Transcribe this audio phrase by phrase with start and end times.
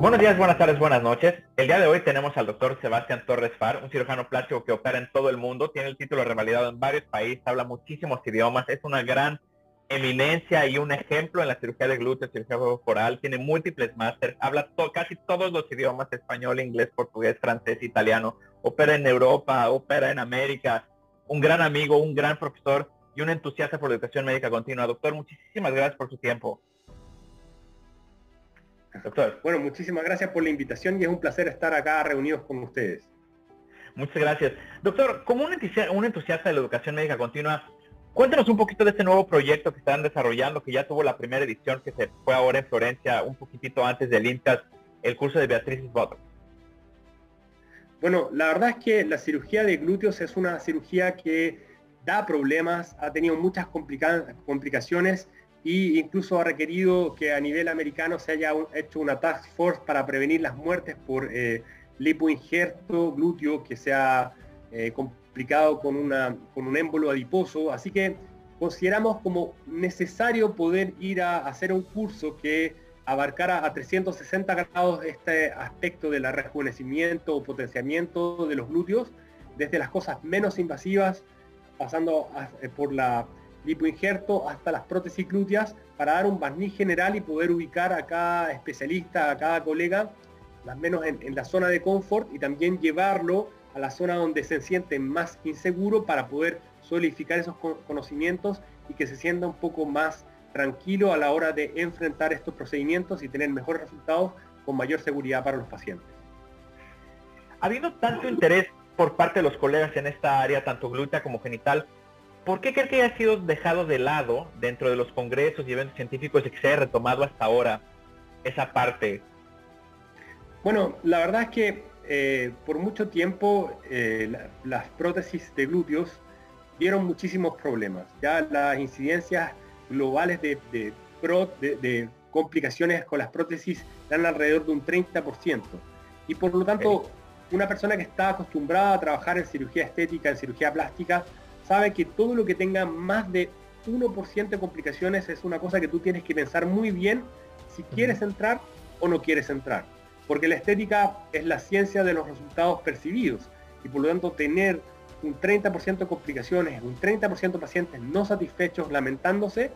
[0.00, 1.34] Buenos días, buenas tardes, buenas noches.
[1.56, 4.96] El día de hoy tenemos al doctor Sebastián Torres Far, un cirujano plástico que opera
[4.96, 8.78] en todo el mundo, tiene el título revalidado en varios países, habla muchísimos idiomas, es
[8.84, 9.40] una gran
[9.88, 14.68] eminencia y un ejemplo en la cirugía de glúteos, cirugía corporal, tiene múltiples másteres, habla
[14.94, 20.86] casi todos los idiomas, español, inglés, portugués, francés, italiano, opera en Europa, opera en América,
[21.26, 24.86] un gran amigo, un gran profesor y un entusiasta por la educación médica continua.
[24.86, 26.62] Doctor, muchísimas gracias por su tiempo.
[29.02, 29.40] Doctor.
[29.42, 33.08] Bueno, muchísimas gracias por la invitación y es un placer estar acá reunidos con ustedes.
[33.94, 34.52] Muchas gracias.
[34.82, 35.52] Doctor, como un
[36.04, 37.64] entusiasta, de la educación médica continua,
[38.14, 41.44] cuéntanos un poquito de este nuevo proyecto que están desarrollando, que ya tuvo la primera
[41.44, 44.60] edición que se fue ahora en Florencia, un poquitito antes del INCAS,
[45.02, 46.20] el curso de Beatriz Botox.
[48.00, 51.66] Bueno, la verdad es que la cirugía de glúteos es una cirugía que
[52.04, 55.28] da problemas, ha tenido muchas complicaciones
[55.64, 60.06] y incluso ha requerido que a nivel americano se haya hecho una task force para
[60.06, 61.62] prevenir las muertes por eh,
[61.98, 64.32] lipoinjerto glúteo que se ha
[64.70, 67.72] eh, complicado con, una, con un émbolo adiposo.
[67.72, 68.16] Así que
[68.58, 75.50] consideramos como necesario poder ir a hacer un curso que abarcara a 360 grados este
[75.52, 79.10] aspecto del rejuvenecimiento o potenciamiento de los glúteos,
[79.56, 81.24] desde las cosas menos invasivas,
[81.78, 82.28] pasando
[82.60, 83.26] eh, por la
[83.64, 88.52] lipoinjerto hasta las prótesis glúteas para dar un barniz general y poder ubicar a cada
[88.52, 90.10] especialista, a cada colega,
[90.66, 94.60] o menos en, la zona de confort y también llevarlo a la zona donde se
[94.60, 100.24] siente más inseguro para poder solidificar esos conocimientos y que se sienta un poco más
[100.52, 104.32] tranquilo a la hora de enfrentar estos procedimientos y tener mejores resultados
[104.64, 106.06] con mayor seguridad para los pacientes.
[107.60, 111.86] Habiendo tanto interés por parte de los colegas en esta área, tanto glútea como genital,
[112.48, 115.96] ¿por qué cree que haya sido dejado de lado dentro de los congresos y eventos
[115.96, 117.82] científicos y que se haya retomado hasta ahora
[118.42, 119.20] esa parte?
[120.64, 126.10] Bueno, la verdad es que eh, por mucho tiempo eh, las prótesis de glúteos
[126.78, 128.06] dieron muchísimos problemas.
[128.22, 129.52] Ya las incidencias
[129.90, 135.60] globales de, de, complicaciones con las prótesis dan alrededor de un 30%.
[136.28, 137.10] Y por lo tanto,
[137.52, 141.26] una persona que está acostumbrada a trabajar en cirugía estética, en cirugía plástica,
[141.68, 143.50] sabe que todo lo que tenga más de
[143.86, 147.22] 1% de complicaciones es una cosa que tú tienes que pensar muy bien
[147.76, 148.60] si quieres entrar
[149.00, 149.84] o no quieres entrar.
[150.26, 153.50] Porque la estética es la ciencia de los resultados percibidos
[153.84, 154.80] y por lo tanto tener
[155.22, 159.70] un 30% de complicaciones, un 30% de pacientes no satisfechos lamentándose,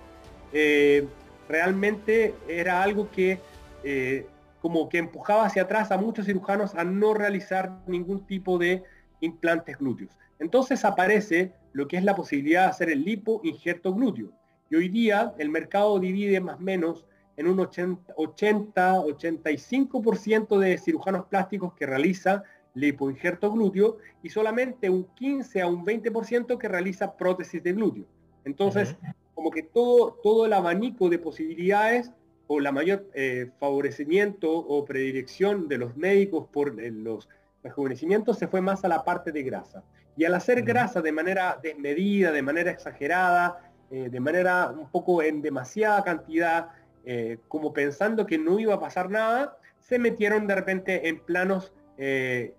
[0.52, 1.06] eh,
[1.48, 3.38] realmente era algo que
[3.84, 4.26] eh,
[4.62, 8.82] como que empujaba hacia atrás a muchos cirujanos a no realizar ningún tipo de
[9.20, 10.16] implantes glúteos.
[10.38, 14.32] Entonces aparece lo que es la posibilidad de hacer el lipo injerto glúteo.
[14.70, 17.04] Y hoy día el mercado divide más o menos
[17.36, 22.42] en un 80-85% de cirujanos plásticos que realiza
[22.74, 28.06] lipo injerto glúteo y solamente un 15 a un 20% que realiza prótesis de glúteo.
[28.44, 28.96] Entonces,
[29.34, 32.12] como que todo, todo el abanico de posibilidades
[32.46, 37.28] o la mayor eh, favorecimiento o predilección de los médicos por eh, los
[37.62, 39.84] rejuvenecimientos se fue más a la parte de grasa.
[40.16, 45.22] Y al hacer grasa de manera desmedida, de manera exagerada, eh, de manera un poco
[45.22, 46.68] en demasiada cantidad,
[47.04, 51.72] eh, como pensando que no iba a pasar nada, se metieron de repente en planos
[51.98, 52.54] eh,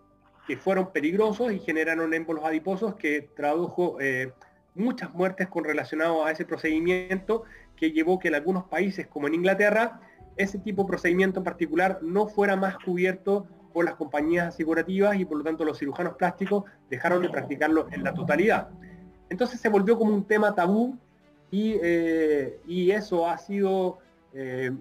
[0.48, 3.98] que fueron peligrosos y generaron émbolos adiposos que tradujo
[4.76, 7.44] muchas muertes con relacionado a ese procedimiento
[7.78, 10.02] que llevó que en algunos países como en Inglaterra
[10.36, 15.26] ese tipo de procedimiento en particular no fuera más cubierto por las compañías asegurativas y
[15.26, 18.70] por lo tanto los cirujanos plásticos dejaron de practicarlo en la totalidad.
[19.30, 20.98] Entonces se volvió como un tema tabú
[21.50, 24.00] y, eh, eso ha sido,
[24.34, 24.72] eh,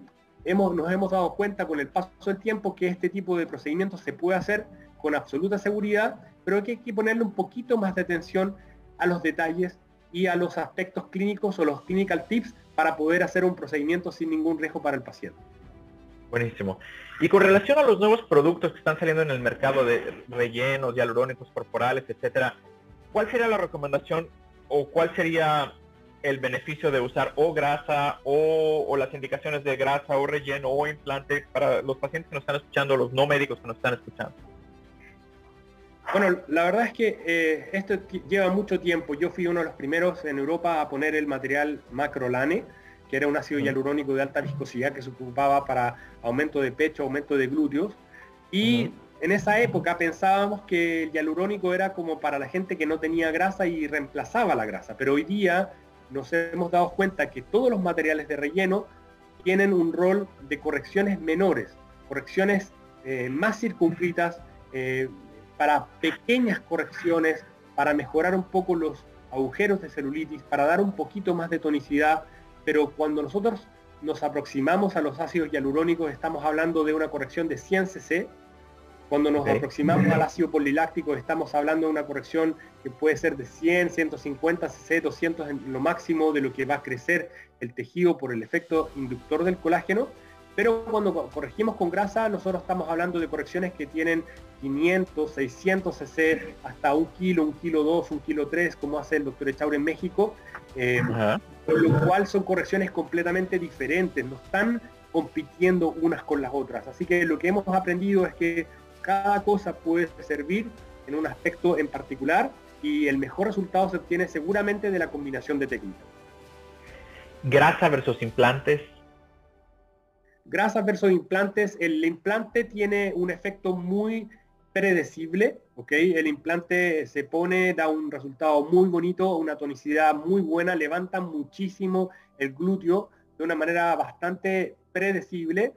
[0.44, 4.00] hemos, nos hemos dado cuenta con el paso del tiempo que este tipo de procedimientos
[4.00, 4.66] se puede hacer
[5.00, 8.56] con absoluta seguridad, pero que hay que ponerle un poquito más de atención
[8.98, 9.78] a los detalles
[10.12, 14.30] y a los aspectos clínicos o los clinical tips para poder hacer un procedimiento sin
[14.30, 15.38] ningún riesgo para el paciente.
[16.32, 16.80] Buenísimo.
[17.20, 20.94] Y con relación a los nuevos productos que están saliendo en el mercado de rellenos,
[20.96, 22.54] hialurónicos corporales, etcétera,
[23.12, 24.28] ¿cuál sería la recomendación
[24.68, 25.74] o cuál sería
[26.22, 31.44] el beneficio de usar o grasa o, las indicaciones de grasa o relleno o implante
[31.52, 34.34] para los pacientes que nos están escuchando, los no médicos que nos están escuchando?
[36.14, 39.12] Bueno, la verdad es que eh, esto lleva mucho tiempo.
[39.12, 42.64] Yo fui uno de los primeros en Europa a poner el material macrolane
[43.12, 47.02] que era un ácido hialurónico de alta viscosidad que se ocupaba para aumento de pecho,
[47.02, 47.94] aumento de glúteos.
[48.50, 52.98] Y en esa época pensábamos que el hialurónico era como para la gente que no
[53.00, 54.96] tenía grasa y reemplazaba la grasa.
[54.96, 55.74] Pero hoy día
[56.08, 58.86] nos hemos dado cuenta que todos los materiales de relleno
[59.44, 61.76] tienen un rol de correcciones menores.
[62.12, 62.72] correcciones
[63.30, 64.40] más circunscritas,
[65.56, 67.44] para pequeñas correcciones,
[67.74, 72.24] para mejorar un poco los agujeros de celulitis, para dar un poquito más de tonicidad,
[72.64, 73.66] pero cuando nosotros
[74.02, 78.28] nos aproximamos a los ácidos hialurónicos estamos hablando de una corrección de 100 cc.
[79.08, 83.44] Cuando nos aproximamos al ácido poliláctico estamos hablando de una corrección que puede ser de
[83.44, 87.30] 100, 150 cc, 200 en lo máximo de lo que va a crecer
[87.60, 90.08] el tejido por el efecto inductor del colágeno.
[90.56, 94.24] Pero cuando corregimos con grasa, nosotros estamos hablando de correcciones que tienen
[94.60, 99.24] 500, 600 cc, hasta un kilo, un kilo 2, un kilo 3, como hace el
[99.24, 100.34] doctor Echaure en México.
[100.76, 101.02] Eh,
[101.66, 104.80] con lo cual son correcciones completamente diferentes, no están
[105.12, 106.88] compitiendo unas con las otras.
[106.88, 108.66] Así que lo que hemos aprendido es que
[109.02, 110.70] cada cosa puede servir
[111.06, 112.50] en un aspecto en particular
[112.82, 116.02] y el mejor resultado se obtiene seguramente de la combinación de técnicas.
[117.44, 118.80] Grasa versus implantes.
[120.44, 121.76] Grasa versus implantes.
[121.80, 124.28] El implante tiene un efecto muy
[124.72, 125.92] predecible, ¿ok?
[125.92, 132.10] El implante se pone, da un resultado muy bonito, una tonicidad muy buena, levanta muchísimo
[132.38, 135.74] el glúteo de una manera bastante predecible.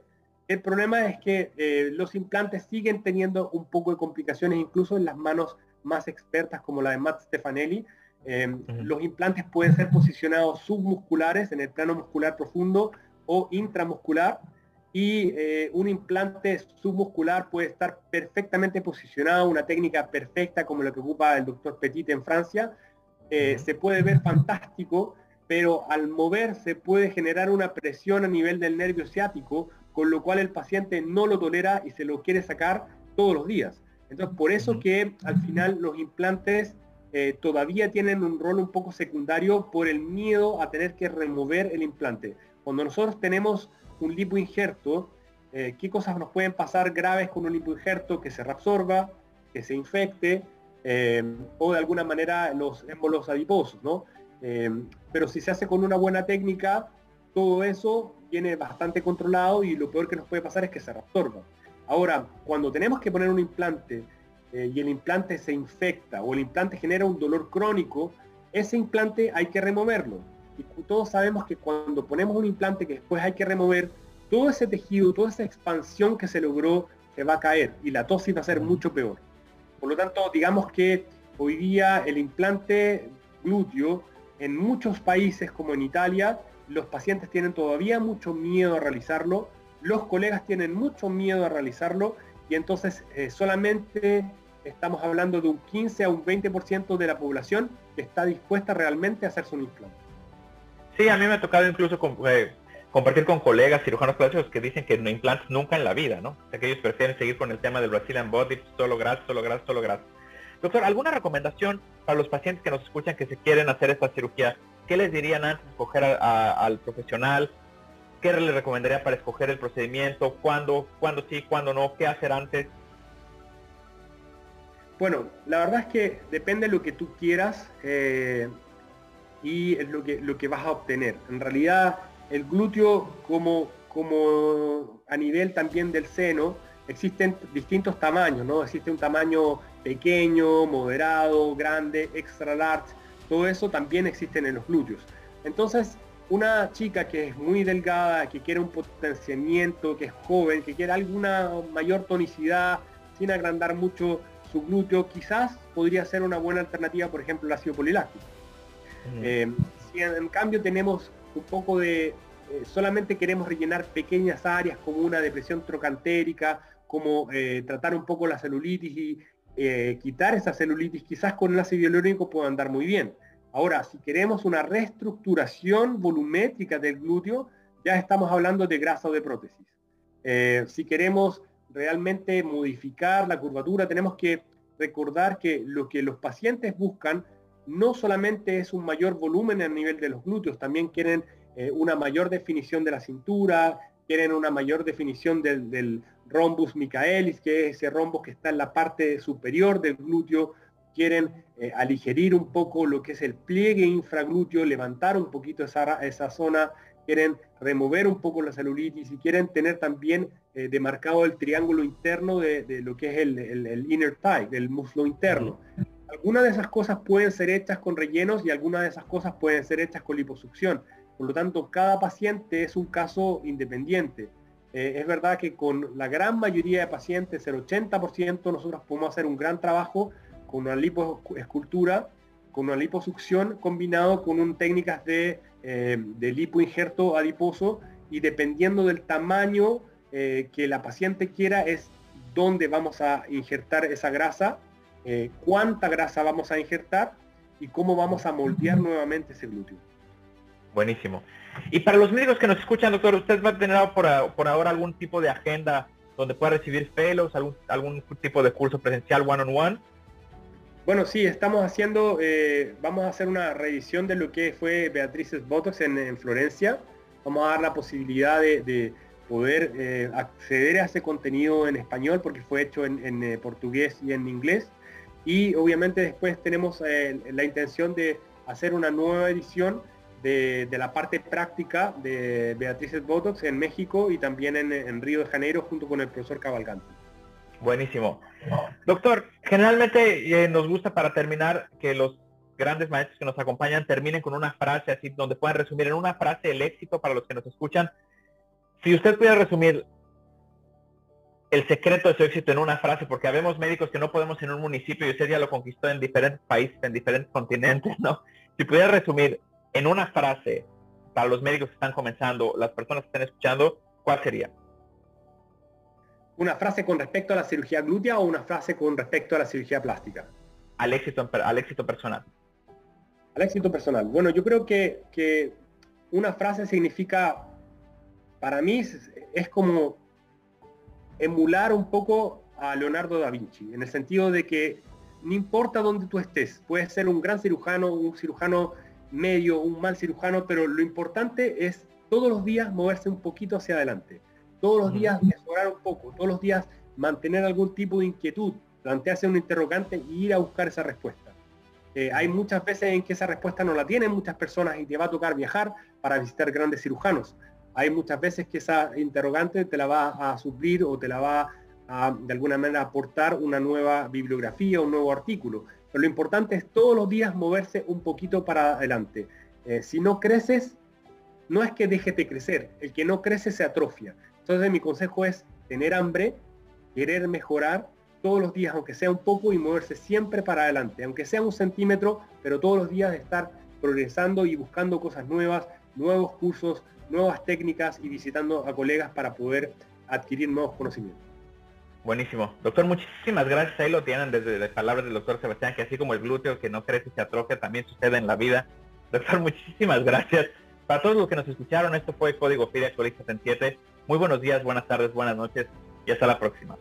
[0.48, 5.04] El problema es que eh, los implantes siguen teniendo un poco de complicaciones, incluso en
[5.04, 7.84] las manos más expertas como la de Matt Stefanelli.
[8.24, 12.92] Em, los implantes pueden ser posicionados submusculares en el plano muscular profundo
[13.26, 14.40] o intramuscular
[14.96, 21.00] y eh, un implante submuscular puede estar perfectamente posicionado, una técnica perfecta como la que
[21.00, 22.74] ocupa el doctor Petit en Francia,
[23.28, 25.14] eh, se puede ver fantástico,
[25.46, 30.38] pero al moverse puede generar una presión a nivel del nervio ciático, con lo cual
[30.38, 33.82] el paciente no lo tolera y se lo quiere sacar todos los días.
[34.08, 36.74] Entonces, por eso que al final los implantes
[37.12, 41.66] eh, todavía tienen un rol un poco secundario por el miedo a tener que remover
[41.74, 42.34] el implante.
[42.64, 43.68] Cuando nosotros tenemos
[44.00, 45.08] un lipoinjerto,
[45.52, 49.10] eh, qué cosas nos pueden pasar graves con un lipoinjerto que se reabsorba,
[49.52, 50.42] que se infecte,
[50.84, 51.22] eh,
[51.58, 54.04] o de alguna manera los émbolos adiposos, ¿no?
[54.42, 54.70] Eh,
[55.12, 56.88] pero si se hace con una buena técnica,
[57.34, 60.92] todo eso viene bastante controlado y lo peor que nos puede pasar es que se
[60.92, 61.40] reabsorba.
[61.86, 64.04] Ahora, cuando tenemos que poner un implante
[64.52, 68.12] y el implante se infecta o el implante genera un dolor crónico,
[68.52, 70.18] ese implante hay que removerlo
[70.58, 73.90] y todos sabemos que cuando ponemos un implante que después hay que remover,
[74.30, 78.06] todo ese tejido, toda esa expansión que se logró se va a caer y la
[78.06, 79.16] tosis va a ser mucho peor.
[79.80, 81.06] Por lo tanto, digamos que
[81.38, 83.08] hoy día el implante
[83.44, 84.02] glúteo
[84.38, 89.48] en muchos países como en Italia, los pacientes tienen todavía mucho miedo a realizarlo,
[89.80, 92.16] los colegas tienen mucho miedo a realizarlo
[92.48, 94.24] y entonces eh, solamente
[94.64, 99.26] estamos hablando de un 15 a un 20% de la población que está dispuesta realmente
[99.26, 100.05] a hacerse un implante.
[100.96, 102.52] Sí, a mí me ha tocado incluso eh,
[102.90, 106.30] compartir con colegas cirujanos plásticos que dicen que no implantes nunca en la vida, ¿no?
[106.30, 109.42] O sea, que ellos prefieren seguir con el tema del Brazilian Body, solo grasa, solo
[109.42, 110.02] grasa, solo grasa.
[110.62, 114.56] Doctor, ¿alguna recomendación para los pacientes que nos escuchan que se quieren hacer esta cirugía?
[114.86, 117.50] ¿Qué les dirían antes de escoger al profesional?
[118.22, 120.34] ¿Qué les recomendaría para escoger el procedimiento?
[120.40, 121.94] ¿Cuándo, cuándo sí, cuándo no?
[121.96, 122.68] ¿Qué hacer antes?
[124.98, 127.70] Bueno, la verdad es que depende de lo que tú quieras.
[127.82, 128.48] Eh,
[129.46, 131.14] y lo que, lo que vas a obtener.
[131.30, 132.00] En realidad,
[132.30, 136.56] el glúteo como, como a nivel también del seno,
[136.88, 138.64] existen distintos tamaños, ¿no?
[138.64, 142.92] Existe un tamaño pequeño, moderado, grande, extra large,
[143.28, 145.00] todo eso también existe en los glúteos.
[145.44, 145.96] Entonces,
[146.28, 150.90] una chica que es muy delgada, que quiere un potenciamiento, que es joven, que quiere
[150.90, 152.80] alguna mayor tonicidad,
[153.16, 157.76] sin agrandar mucho su glúteo, quizás podría ser una buena alternativa, por ejemplo, el ácido
[157.76, 158.35] poliláctico.
[159.22, 159.52] Eh,
[159.92, 162.14] si en, cambio tenemos un poco de, eh,
[162.64, 168.38] solamente queremos rellenar pequeñas áreas como una depresión trocantérica, como eh, tratar un poco la
[168.38, 169.18] celulitis y
[170.02, 173.14] quitar esa celulitis, quizás con el ácido hialurónico pueda andar muy bien.
[173.52, 177.48] Ahora, si queremos una reestructuración volumétrica del glúteo,
[177.82, 179.66] ya estamos hablando de grasa o de prótesis.
[180.66, 184.42] si queremos realmente modificar la curvatura, tenemos que
[184.78, 187.24] recordar que lo que los pacientes buscan
[187.66, 191.24] no solamente es un mayor volumen a nivel de los glúteos, también quieren
[191.56, 197.40] eh, una mayor definición de la cintura, quieren una mayor definición del, del, rombus michaelis,
[197.40, 200.54] que es ese rombo que está en la parte superior del glúteo,
[200.94, 206.04] quieren eh, aligerir un poco lo que es el pliegue infraglúteo, levantar un poquito esa,
[206.06, 206.72] esa zona,
[207.04, 212.40] quieren remover un poco la celulitis y quieren tener también eh, demarcado el triángulo interno
[212.40, 215.60] de, lo que es el, el, inner thigh, del muslo interno.
[216.08, 219.64] Algunas de esas cosas pueden ser hechas con rellenos y algunas de esas cosas pueden
[219.64, 220.82] ser hechas con liposucción.
[221.18, 224.28] Por lo tanto, cada paciente es un caso independiente.
[224.72, 229.26] Eh, es verdad que con la gran mayoría de pacientes, el 80%, nosotros podemos hacer
[229.26, 230.10] un gran trabajo
[230.46, 232.10] con una lipoescultura,
[232.52, 239.02] con una liposucción combinado con un, técnicas de, eh, de lipoinjerto adiposo y dependiendo del
[239.02, 239.80] tamaño
[240.12, 241.90] eh, que la paciente quiera es
[242.34, 244.58] dónde vamos a injertar esa grasa,
[245.06, 247.12] eh, cuánta grasa vamos a injertar
[247.60, 249.78] y cómo vamos a moldear nuevamente ese glúteo.
[250.74, 251.22] Buenísimo.
[251.70, 254.92] Y para los médicos que nos escuchan, doctor, ¿usted va a tener por, ahora algún
[254.92, 259.78] tipo de agenda donde pueda recibir fellows, algún, algún tipo de curso presencial one-on-one?
[260.84, 265.46] Bueno, sí, estamos haciendo, eh, vamos a hacer una revisión de lo que fue Beatrices
[265.48, 266.78] Botox en, Florencia.
[267.24, 268.92] Vamos a dar la posibilidad de,
[269.28, 274.12] poder eh, acceder a ese contenido en español porque fue hecho en, eh, portugués y
[274.12, 274.70] en inglés.
[275.26, 279.82] Y obviamente después tenemos la intención de hacer una nueva edición
[280.22, 285.62] de, la parte práctica de Beatriz Botox en México y también en, Río de Janeiro
[285.62, 286.86] junto con el profesor Cabalgante.
[287.60, 288.20] Buenísimo.
[288.86, 292.18] Doctor, generalmente eh, nos gusta para terminar que los
[292.58, 296.14] grandes maestros que nos acompañan terminen con una frase así donde puedan resumir en una
[296.14, 297.90] frase el éxito para los que nos escuchan.
[298.84, 299.84] Si usted pudiera resumir
[301.56, 304.50] el secreto de su éxito en una frase, porque habemos médicos que no podemos en
[304.50, 308.22] un municipio y usted ya lo conquistó en diferentes países, en diferentes continentes, ¿no?
[308.58, 309.40] Si pudiera resumir
[309.72, 310.66] en una frase
[311.14, 314.50] para los médicos que están comenzando, las personas que están escuchando, ¿cuál sería?
[316.36, 319.46] ¿Una frase con respecto a la cirugía glútea o una frase con respecto a la
[319.46, 320.28] cirugía plástica?
[320.76, 322.22] Al éxito, al éxito personal.
[323.34, 324.04] Al éxito personal.
[324.04, 325.54] Bueno, yo creo que, que
[326.10, 327.46] una frase significa,
[328.40, 328.82] para mí,
[329.32, 330.05] es como
[331.18, 334.82] emular un poco a Leonardo da Vinci, en el sentido de que
[335.22, 338.72] no importa dónde tú estés, puedes ser un gran cirujano, un cirujano
[339.10, 343.76] medio, un mal cirujano, pero lo importante es todos los días moverse un poquito hacia
[343.76, 344.20] adelante,
[344.60, 349.26] todos los días mejorar un poco, todos los días mantener algún tipo de inquietud, plantearse
[349.26, 351.32] un interrogante y ir a buscar esa respuesta.
[351.94, 354.96] Eh, hay muchas veces en que esa respuesta no la tienen muchas personas y te
[354.96, 357.34] va a tocar viajar para visitar grandes cirujanos.
[357.76, 361.48] Hay muchas veces que esa interrogante te la va a suplir o te la va
[361.86, 365.66] a de alguna manera aportar una nueva bibliografía, un nuevo artículo
[365.98, 369.28] lo importante es todos los días moverse un poquito para adelante.
[369.64, 370.76] Eh, si no creces,
[371.48, 374.14] no es que dejes de crecer, el que no crece se atrofia.
[374.40, 376.34] Entonces mi consejo es tener hambre,
[376.94, 377.88] querer mejorar
[378.22, 381.52] todos los días, aunque sea un poco, y moverse siempre para adelante, aunque sea un
[381.52, 388.00] centímetro, pero todos los días estar progresando y buscando cosas nuevas, nuevos cursos, nuevas técnicas
[388.02, 389.72] y visitando a colegas para poder
[390.08, 391.22] adquirir nuevos conocimientos.
[392.04, 392.54] Buenísimo.
[392.62, 393.80] Doctor, muchísimas gracias.
[393.80, 396.70] Ahí lo tienen desde las palabras del doctor Sebastián, que así como el glúteo que
[396.70, 398.66] no crece y se atrofia, también sucede en la vida.
[399.10, 400.46] Doctor, muchísimas gracias.
[400.86, 403.78] Para todos los que nos escucharon, esto fue Código FIDE actualización 7.
[404.06, 405.66] Muy buenos días, buenas tardes, buenas noches
[406.06, 406.76] y hasta la próxima.